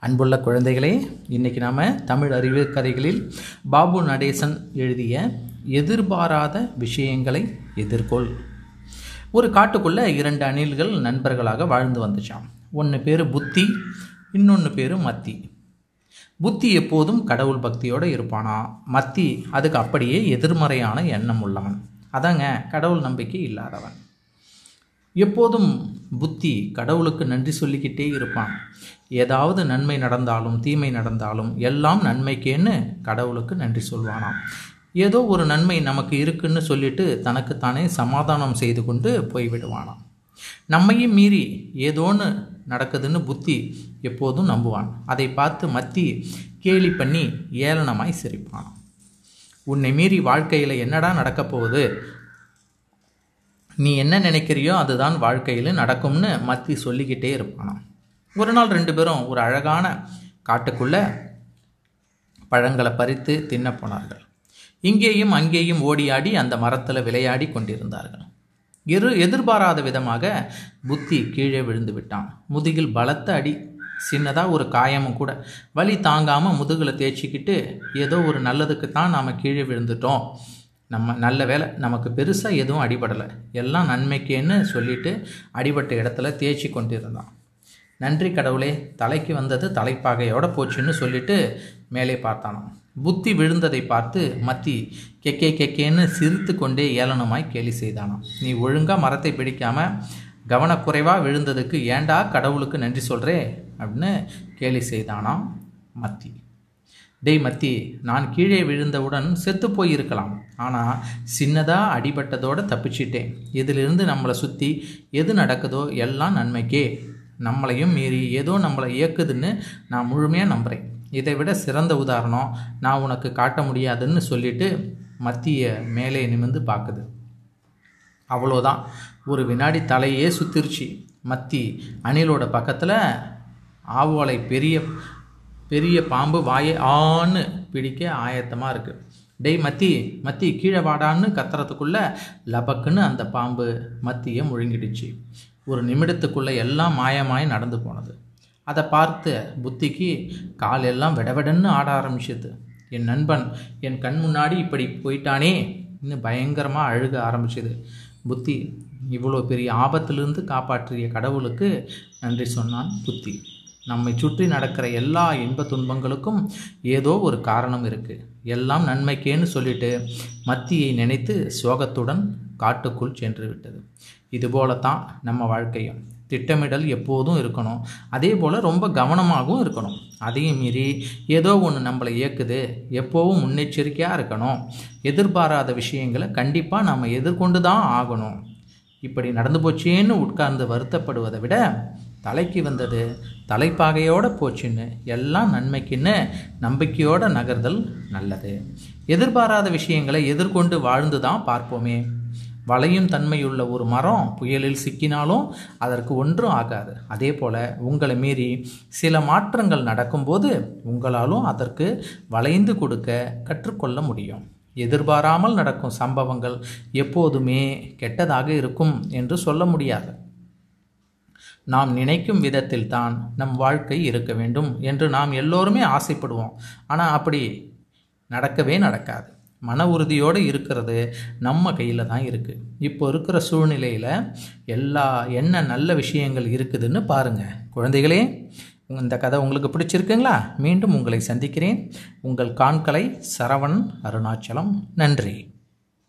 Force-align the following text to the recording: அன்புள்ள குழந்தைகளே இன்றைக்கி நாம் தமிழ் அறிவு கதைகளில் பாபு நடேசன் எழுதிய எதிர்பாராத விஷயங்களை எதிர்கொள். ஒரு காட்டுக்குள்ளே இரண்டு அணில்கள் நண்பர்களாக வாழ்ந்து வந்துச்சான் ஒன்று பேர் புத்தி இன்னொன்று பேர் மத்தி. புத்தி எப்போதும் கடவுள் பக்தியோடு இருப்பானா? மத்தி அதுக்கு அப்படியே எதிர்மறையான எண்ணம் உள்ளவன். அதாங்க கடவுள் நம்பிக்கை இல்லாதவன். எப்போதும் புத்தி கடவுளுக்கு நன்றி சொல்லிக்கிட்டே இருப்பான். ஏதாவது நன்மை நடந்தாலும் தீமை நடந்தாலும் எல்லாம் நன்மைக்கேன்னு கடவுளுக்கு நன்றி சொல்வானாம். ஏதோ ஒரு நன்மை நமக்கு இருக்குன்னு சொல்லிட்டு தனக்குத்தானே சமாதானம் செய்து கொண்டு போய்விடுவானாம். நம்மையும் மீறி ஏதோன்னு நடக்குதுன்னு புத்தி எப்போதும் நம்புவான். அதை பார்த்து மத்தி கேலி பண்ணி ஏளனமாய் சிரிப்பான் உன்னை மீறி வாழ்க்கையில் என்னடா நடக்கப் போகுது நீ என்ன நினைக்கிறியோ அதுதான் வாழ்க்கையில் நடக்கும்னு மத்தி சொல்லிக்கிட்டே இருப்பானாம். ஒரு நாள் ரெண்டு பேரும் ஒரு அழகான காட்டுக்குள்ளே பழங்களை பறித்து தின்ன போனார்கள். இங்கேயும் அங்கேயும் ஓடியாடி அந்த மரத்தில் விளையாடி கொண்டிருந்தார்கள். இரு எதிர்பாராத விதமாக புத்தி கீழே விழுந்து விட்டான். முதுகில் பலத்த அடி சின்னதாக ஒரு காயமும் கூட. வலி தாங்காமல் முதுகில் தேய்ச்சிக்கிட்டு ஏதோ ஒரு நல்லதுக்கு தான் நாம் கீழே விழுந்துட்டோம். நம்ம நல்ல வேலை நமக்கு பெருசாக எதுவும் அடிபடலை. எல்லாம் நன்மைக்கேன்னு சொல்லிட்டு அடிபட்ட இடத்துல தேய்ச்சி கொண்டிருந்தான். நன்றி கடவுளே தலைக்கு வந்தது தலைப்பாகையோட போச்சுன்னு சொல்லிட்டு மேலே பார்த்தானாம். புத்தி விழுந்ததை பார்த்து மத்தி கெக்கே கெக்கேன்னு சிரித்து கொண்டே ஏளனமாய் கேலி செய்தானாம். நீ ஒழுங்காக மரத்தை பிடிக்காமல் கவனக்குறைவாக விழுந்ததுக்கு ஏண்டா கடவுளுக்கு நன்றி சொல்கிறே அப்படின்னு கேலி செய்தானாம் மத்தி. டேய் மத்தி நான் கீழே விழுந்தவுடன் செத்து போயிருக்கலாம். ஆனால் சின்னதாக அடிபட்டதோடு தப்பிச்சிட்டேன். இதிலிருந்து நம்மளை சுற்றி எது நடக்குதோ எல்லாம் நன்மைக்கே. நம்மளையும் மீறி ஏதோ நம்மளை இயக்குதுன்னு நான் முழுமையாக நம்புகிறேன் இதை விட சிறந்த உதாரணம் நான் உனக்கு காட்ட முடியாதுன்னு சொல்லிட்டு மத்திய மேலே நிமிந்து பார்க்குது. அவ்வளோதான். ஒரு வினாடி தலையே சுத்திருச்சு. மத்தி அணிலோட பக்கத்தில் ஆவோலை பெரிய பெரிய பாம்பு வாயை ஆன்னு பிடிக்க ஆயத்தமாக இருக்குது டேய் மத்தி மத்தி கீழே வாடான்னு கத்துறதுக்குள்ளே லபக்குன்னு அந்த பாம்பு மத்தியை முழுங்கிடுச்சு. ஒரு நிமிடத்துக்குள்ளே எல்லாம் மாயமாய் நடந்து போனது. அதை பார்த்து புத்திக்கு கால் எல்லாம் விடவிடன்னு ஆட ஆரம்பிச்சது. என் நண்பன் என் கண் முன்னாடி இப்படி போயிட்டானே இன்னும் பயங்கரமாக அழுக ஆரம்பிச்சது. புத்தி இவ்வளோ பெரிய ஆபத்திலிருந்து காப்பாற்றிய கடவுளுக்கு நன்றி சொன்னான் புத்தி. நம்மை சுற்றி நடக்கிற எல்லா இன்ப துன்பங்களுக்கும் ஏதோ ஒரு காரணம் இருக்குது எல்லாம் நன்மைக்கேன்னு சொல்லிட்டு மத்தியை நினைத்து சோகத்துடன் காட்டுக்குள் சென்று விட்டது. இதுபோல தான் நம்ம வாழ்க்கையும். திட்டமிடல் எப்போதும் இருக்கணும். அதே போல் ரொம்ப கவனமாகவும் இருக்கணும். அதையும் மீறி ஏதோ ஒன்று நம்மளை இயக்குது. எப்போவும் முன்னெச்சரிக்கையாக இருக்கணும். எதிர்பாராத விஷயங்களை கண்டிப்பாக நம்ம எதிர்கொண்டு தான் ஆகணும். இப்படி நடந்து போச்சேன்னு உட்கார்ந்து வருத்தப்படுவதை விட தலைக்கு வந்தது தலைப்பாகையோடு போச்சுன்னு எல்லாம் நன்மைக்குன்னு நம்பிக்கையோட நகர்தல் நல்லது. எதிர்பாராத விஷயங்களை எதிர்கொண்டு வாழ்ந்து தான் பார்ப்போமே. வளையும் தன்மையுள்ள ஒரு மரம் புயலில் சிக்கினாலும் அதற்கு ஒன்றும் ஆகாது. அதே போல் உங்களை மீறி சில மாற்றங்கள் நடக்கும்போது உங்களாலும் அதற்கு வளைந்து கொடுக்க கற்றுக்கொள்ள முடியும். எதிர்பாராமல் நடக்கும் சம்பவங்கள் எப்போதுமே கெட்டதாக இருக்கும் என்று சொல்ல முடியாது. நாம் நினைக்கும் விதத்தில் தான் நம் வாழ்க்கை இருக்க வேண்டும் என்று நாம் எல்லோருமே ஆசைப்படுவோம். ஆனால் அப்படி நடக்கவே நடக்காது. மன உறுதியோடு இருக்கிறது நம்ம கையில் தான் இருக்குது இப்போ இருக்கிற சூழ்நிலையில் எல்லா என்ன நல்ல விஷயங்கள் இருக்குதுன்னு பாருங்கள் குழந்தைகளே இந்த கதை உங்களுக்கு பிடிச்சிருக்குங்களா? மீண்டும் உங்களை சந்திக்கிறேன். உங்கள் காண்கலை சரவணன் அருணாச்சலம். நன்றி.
அன்புள்ள 0.00 0.42
குழந்தைகளே 0.44 1.06
இன்றைக்கி 1.28 1.56
நாம் 1.56 2.04
தமிழ் 2.04 2.32
அறிவு 2.32 2.68
கதைகளில் 2.70 3.32
பாபு 3.70 4.02
நடேசன் 4.02 4.72
எழுதிய 4.72 5.30
எதிர்பாராத 5.64 6.70
விஷயங்களை 6.78 7.58
எதிர்கொள். 7.76 8.28
ஒரு 9.30 9.50
காட்டுக்குள்ளே 9.50 10.04
இரண்டு 10.04 10.44
அணில்கள் 10.44 11.00
நண்பர்களாக 11.00 11.66
வாழ்ந்து 11.66 12.06
வந்துச்சான் 12.06 12.46
ஒன்று 12.72 13.00
பேர் 13.00 13.30
புத்தி 13.30 13.64
இன்னொன்று 14.32 14.70
பேர் 14.70 14.94
மத்தி. 14.96 15.50
புத்தி 16.40 16.72
எப்போதும் 16.72 17.24
கடவுள் 17.24 17.58
பக்தியோடு 17.58 18.06
இருப்பானா? 18.16 18.74
மத்தி 18.92 19.42
அதுக்கு 19.50 19.78
அப்படியே 19.78 20.28
எதிர்மறையான 20.28 21.04
எண்ணம் 21.06 21.42
உள்ளவன். 21.42 21.82
அதாங்க 22.12 22.68
கடவுள் 22.70 23.00
நம்பிக்கை 23.00 23.42
இல்லாதவன். 23.42 23.92
எப்போதும் 25.12 26.00
புத்தி 26.18 26.70
கடவுளுக்கு 26.70 27.24
நன்றி 27.24 27.50
சொல்லிக்கிட்டே 27.50 28.06
இருப்பான். 28.06 28.50
ஏதாவது 29.08 29.64
நன்மை 29.64 29.98
நடந்தாலும் 29.98 30.60
தீமை 30.60 30.90
நடந்தாலும் 30.90 31.56
எல்லாம் 31.56 32.02
நன்மைக்கேன்னு 32.02 33.00
கடவுளுக்கு 33.02 33.54
நன்றி 33.54 33.82
சொல்வானாம். 33.90 34.38
ஏதோ 34.92 35.24
ஒரு 35.24 35.46
நன்மை 35.46 35.80
நமக்கு 35.80 36.18
இருக்குன்னு 36.18 36.62
சொல்லிட்டு 36.62 37.20
தனக்குத்தானே 37.20 37.88
சமாதானம் 37.88 38.54
செய்து 38.54 38.84
கொண்டு 38.84 39.30
போய்விடுவானாம். 39.32 40.02
நம்மையும் 40.66 41.12
மீறி 41.12 41.70
ஏதோன்னு 41.74 42.48
நடக்குதுன்னு 42.68 43.24
புத்தி 43.24 43.56
எப்போதும் 44.02 44.48
நம்புவான். 44.48 44.88
அதை 45.06 45.30
பார்த்து 45.30 45.68
மத்தி 45.68 46.26
கேலி 46.60 46.90
பண்ணி 46.90 47.28
ஏளனமாய் 47.50 48.20
சிரிப்பான் 48.22 48.76
உன்னை 49.64 49.92
மீறி 49.92 50.20
வாழ்க்கையில் 50.20 50.70
என்னடா 50.70 51.12
நடக்கப் 51.12 51.50
போகுது 51.50 52.02
நீ 53.84 53.90
என்ன 54.02 54.14
நினைக்கிறியோ 54.18 54.72
அதுதான் 54.82 55.16
வாழ்க்கையில் 55.24 55.78
நடக்கும்னு 55.80 56.30
மத்தி 56.48 56.74
சொல்லிக்கிட்டே 56.84 57.30
இருப்பானாம். 57.38 57.82
ஒரு 58.36 58.52
நாள் 58.56 58.74
ரெண்டு 58.76 58.92
பேரும் 58.94 59.22
ஒரு 59.30 59.40
அழகான 59.40 59.84
காட்டுக்குள்ளே 60.48 61.02
பழங்களை 62.52 62.92
பறித்து 63.00 63.34
தின்ன 63.52 63.68
போனார்கள். 63.74 64.22
இங்கேயும் 64.88 65.36
அங்கேயும் 65.38 65.84
ஓடியாடி 65.88 66.30
அந்த 66.42 66.54
மரத்தில் 66.64 67.06
விளையாடி 67.08 67.46
கொண்டிருந்தார்கள். 67.48 68.24
இரு 68.86 69.08
எதிர்பாராத 69.24 69.78
விதமாக 69.88 70.24
புத்தி 70.90 71.18
கீழே 71.34 71.62
விழுந்து 71.68 71.92
விட்டான். 71.92 72.28
முதுகில் 72.54 72.94
பலத்த 72.98 73.34
அடி 73.38 73.54
சின்னதாக 74.10 74.54
ஒரு 74.56 74.64
காயமும் 74.76 75.18
கூட. 75.20 75.30
வலி 75.78 75.94
தாங்காமல் 76.00 76.58
முதுகில் 76.60 76.98
தேய்ச்சிக்கிட்டு 77.00 77.56
ஏதோ 78.04 78.16
ஒரு 78.28 78.40
நல்லதுக்கு 78.40 78.88
தான் 78.98 79.14
நாம் 79.16 79.38
கீழே 79.42 79.64
விழுந்துட்டோம். 79.70 80.24
நம்ம 80.94 81.14
நல்ல 81.24 81.40
வேலை 81.50 81.66
நமக்கு 81.84 82.08
பெருசாக 82.18 82.60
எதுவும் 82.62 82.84
அடிபடலை. 82.84 83.26
எல்லாம் 83.60 83.88
நன்மைக்கேன்னு 83.88 84.56
சொல்லிட்டு 84.74 85.10
அடிபட்ட 85.52 85.92
இடத்துல 86.02 86.30
தேய்ச்சி 86.42 86.70
கொண்டிருந்தான். 86.70 87.30
நன்றி 88.02 88.28
கடவுளே 88.32 88.70
தலைக்கு 88.96 89.32
வந்தது 89.34 89.68
தலைப்பாகையோட 89.78 90.46
போச்சுன்னு 90.56 90.92
சொல்லிட்டு 91.00 91.36
மேலே 91.96 92.14
பார்த்தானாம். 92.26 92.68
புத்தி 93.02 93.32
விழுந்ததை 93.32 93.80
பார்த்து 93.86 94.20
மத்தி 94.48 94.76
கெக்கே 95.24 95.50
கெக்கேன்னு 95.60 96.04
சிரித்து 96.18 96.54
கொண்டே 96.54 96.86
ஏளனமாய் 97.02 97.50
கேலி 97.54 97.74
செய்தானாம். 97.82 98.24
நீ 98.42 98.52
ஒழுங்காக 98.64 99.02
மரத்தை 99.04 99.32
பிடிக்காமல் 99.34 99.94
கவனக்குறைவாக 100.52 101.24
விழுந்ததுக்கு 101.26 101.78
ஏண்டா 101.94 102.18
கடவுளுக்கு 102.34 102.78
நன்றி 102.84 103.04
சொல்கிறே 103.10 103.38
அப்படின்னு 103.78 104.12
கேலி 104.60 104.82
செய்தானாம் 104.92 105.44
மத்தி. 106.02 106.30
டேய் 107.22 107.40
மத்தி 107.44 107.70
நான் 108.08 108.26
கீழே 108.34 108.58
விழுந்தவுடன் 108.62 109.28
செத்து 109.44 109.68
போயிருக்கலாம். 109.68 110.32
ஆனால் 110.56 110.98
சின்னதாக 111.38 111.92
அடிபட்டதோடு 111.96 112.62
தப்பிச்சிட்டேன். 112.72 113.30
இதிலிருந்து 113.52 114.04
நம்மளை 114.04 114.34
சுற்றி 114.42 114.68
எது 115.10 115.34
நடக்குதோ 115.34 115.82
எல்லாம் 116.04 116.36
நன்மைக்கே. 116.36 116.84
நம்மளையும் 117.46 117.92
மீறி 117.96 118.20
ஏதோ 118.40 118.52
நம்மளை 118.58 118.88
இயக்குதுன்னு 118.98 119.50
நான் 119.88 120.10
முழுமையாக 120.12 120.52
நம்புகிறேன் 120.54 120.86
இதை 121.10 121.34
விட 121.34 121.50
சிறந்த 121.64 121.92
உதாரணம் 121.96 122.48
நான் 122.80 123.02
உனக்கு 123.02 123.28
காட்ட 123.32 123.62
முடியாதுன்னு 123.62 124.22
சொல்லிட்டு 124.30 124.68
மத்திய 125.26 125.70
மேலே 125.96 126.22
நிமிந்து 126.32 126.60
பார்க்குது. 126.70 127.02
அவ்வளோதான். 128.30 128.80
ஒரு 129.26 129.42
வினாடி 129.46 129.80
தலையே 129.92 130.26
சுத்திருச்சு. 130.38 130.86
மத்தி 131.30 131.62
அணிலோட 132.08 132.44
பக்கத்தில் 132.56 132.96
ஆவோலை 134.00 134.36
பெரிய 134.52 134.76
பெரிய 135.72 135.98
பாம்பு 136.12 136.38
வாயை 136.48 136.74
ஆன்னு 136.92 137.42
பிடிக்க 137.72 138.02
ஆயத்தமாக 138.26 138.72
இருக்குது 138.74 139.00
டேய் 139.44 139.58
மத்தி 139.64 139.90
மத்தி 140.26 140.46
கீழே 140.60 140.80
வாடான்னு 140.86 141.26
கத்துறதுக்குள்ளே 141.38 142.02
லபக்குன்னு 142.52 143.02
அந்த 143.08 143.24
பாம்பு 143.34 143.66
மத்தியை 144.06 144.44
முழுங்கிடுச்சு. 144.50 145.08
ஒரு 145.70 145.80
நிமிடத்துக்குள்ளே 145.88 146.52
எல்லாம் 146.64 146.96
மாயமாய் 147.00 147.52
நடந்து 147.52 147.78
போனது. 147.80 148.12
அதை 148.68 148.82
பார்த்து 148.94 149.32
புத்திக்கு 149.64 150.08
கால் 150.62 150.86
எல்லாம் 150.92 151.16
விடவிடன்னு 151.18 151.68
ஆட 151.78 151.88
ஆரம்பிச்சது. 152.00 152.50
என் 152.96 153.08
நண்பன் 153.10 153.44
என் 153.86 153.98
கண் 154.04 154.18
முன்னாடி 154.24 154.56
இப்படி 154.64 154.86
போயிட்டானே 155.04 155.52
இன்னும் 156.02 156.24
பயங்கரமாக 156.26 156.90
அழுக 156.92 157.14
ஆரம்பிச்சது. 157.28 157.72
புத்தி 158.30 158.56
இவ்வளோ 159.16 159.40
பெரிய 159.52 159.68
ஆபத்திலிருந்து 159.84 160.42
காப்பாற்றிய 160.52 161.08
கடவுளுக்கு 161.16 161.68
நன்றி 162.20 162.48
சொன்னான் 162.56 162.90
புத்தி. 163.06 163.34
நம்மை 163.90 164.12
சுற்றி 164.22 164.44
நடக்கிற 164.54 164.86
எல்லா 165.00 165.24
இன்ப 165.44 165.66
துன்பங்களுக்கும் 165.72 166.40
ஏதோ 166.96 167.12
ஒரு 167.28 167.38
காரணம் 167.48 167.86
இருக்குது 167.90 168.24
எல்லாம் 168.56 168.84
நன்மைக்கேன்னு 168.90 169.48
சொல்லிட்டு 169.54 169.90
மத்தியை 170.50 170.90
நினைத்து 171.00 171.34
சோகத்துடன் 171.62 172.22
காட்டுக்குள் 172.62 173.18
சென்று 173.20 173.44
விட்டது. 173.48 173.80
இதுபோல 174.36 174.74
தான் 174.86 175.02
நம்ம 175.26 175.46
வாழ்க்கையும். 175.52 175.98
திட்டமிடல் 176.30 176.84
எப்போதும் 176.94 177.38
இருக்கணும். 177.42 177.78
அதே 178.16 178.30
போல் 178.40 178.66
ரொம்ப 178.66 178.84
கவனமாகவும் 178.98 179.62
இருக்கணும். 179.64 179.96
அதையும் 180.26 180.58
மீறி 180.62 180.84
ஏதோ 181.36 181.52
ஒன்று 181.66 181.80
நம்மளை 181.88 182.12
இயக்குது. 182.20 182.60
எப்போவும் 183.00 183.40
முன்னெச்சரிக்கையாக 183.44 184.18
இருக்கணும். 184.18 184.58
எதிர்பாராத 185.10 185.72
விஷயங்களை 185.80 186.28
கண்டிப்பாக 186.40 186.88
நம்ம 186.90 187.08
எதிர்கொண்டு 187.18 187.60
தான் 187.68 187.84
ஆகணும். 187.98 188.36
இப்படி 189.06 189.28
நடந்து 189.38 189.58
போச்சேன்னு 189.64 190.14
உட்கார்ந்து 190.24 190.64
வருத்தப்படுவதை 190.74 191.40
விட 191.40 191.56
தலைக்கு 192.26 192.60
வந்தது 192.68 193.02
தலைப்பாகையோடு 193.50 194.28
போச்சுன்னு 194.40 194.86
எல்லாம் 195.16 195.52
நன்மைக்குன்னு 195.54 196.14
நம்பிக்கையோட 196.64 197.22
நகர்தல் 197.36 197.78
நல்லது. 198.14 198.52
எதிர்பாராத 199.06 199.66
விஷயங்களை 199.70 200.20
எதிர்கொண்டு 200.32 200.78
வாழ்ந்து 200.86 201.20
தான் 201.26 201.46
பார்ப்போமே. 201.46 201.98
வளையும் 202.66 203.08
தன்மையுள்ள 203.12 203.60
ஒரு 203.74 203.84
மரம் 203.92 204.26
புயலில் 204.38 204.82
சிக்கினாலும் 204.84 205.44
அதற்கு 205.84 206.12
ஒன்றும் 206.14 206.54
ஆகாது. 206.60 206.92
அதே 207.08 207.30
போல் 207.34 207.62
உங்களை 207.88 208.16
மீறி 208.16 208.48
சில 209.00 209.20
மாற்றங்கள் 209.20 209.88
நடக்கும்போது 209.90 210.50
உங்களாலும் 210.90 211.48
அதற்கு 211.52 211.88
வளைந்து 212.28 212.74
கொடுக்க 212.76 213.18
கற்றுக்கொள்ள 213.48 214.00
முடியும். 214.00 214.44
எதிர்பாராமல் 214.86 215.54
நடக்கும் 215.54 215.98
சம்பவங்கள் 216.02 216.56
எப்போதுமே 217.04 217.60
கெட்டதாக 218.02 218.48
இருக்கும் 218.60 218.94
என்று 219.10 219.38
சொல்ல 219.38 219.64
முடியாது. 219.64 220.10
நாம் 221.74 221.90
நினைக்கும் 221.92 222.40
விதத்தில் 222.40 222.90
தான் 222.94 223.14
நம் 223.36 223.56
வாழ்க்கை 223.62 223.98
இருக்க 224.10 224.32
வேண்டும் 224.40 224.70
என்று 224.90 225.08
நாம் 225.16 225.32
எல்லோருமே 225.32 225.82
ஆசைப்படுவோம். 225.96 226.54
ஆனால் 226.86 227.14
அப்படி 227.18 227.42
நடக்கவே 228.30 228.76
நடக்காது. 228.86 229.28
மன 229.68 229.86
உறுதியோடு 229.88 230.40
இருக்கிறது 230.50 230.96
நம்ம 231.46 231.72
கையில் 231.78 232.08
தான் 232.10 232.24
இருக்குது 232.30 232.60
இப்போ 232.78 233.04
இருக்கிற 233.08 233.36
சூழ்நிலையில் 233.48 234.10
எல்லா 234.76 235.06
என்ன 235.40 235.62
நல்ல 235.72 235.94
விஷயங்கள் 235.94 236.46
இருக்குதுன்னு 236.56 237.02
பாருங்கள் 237.12 237.54
குழந்தைகளே 237.76 238.20
இந்த 239.02 239.14
கதை 239.22 239.38
உங்களுக்கு 239.44 239.70
பிடிச்சிருக்குங்களா? 239.72 240.36
மீண்டும் 240.64 240.94
உங்களை 240.98 241.20
சந்திக்கிறேன். 241.20 241.78
உங்கள் 242.28 242.52
காண்கலை 242.60 243.02
சரவணன் 243.38 243.84
அருணாச்சலம். 244.02 244.70
நன்றி. 244.94 245.34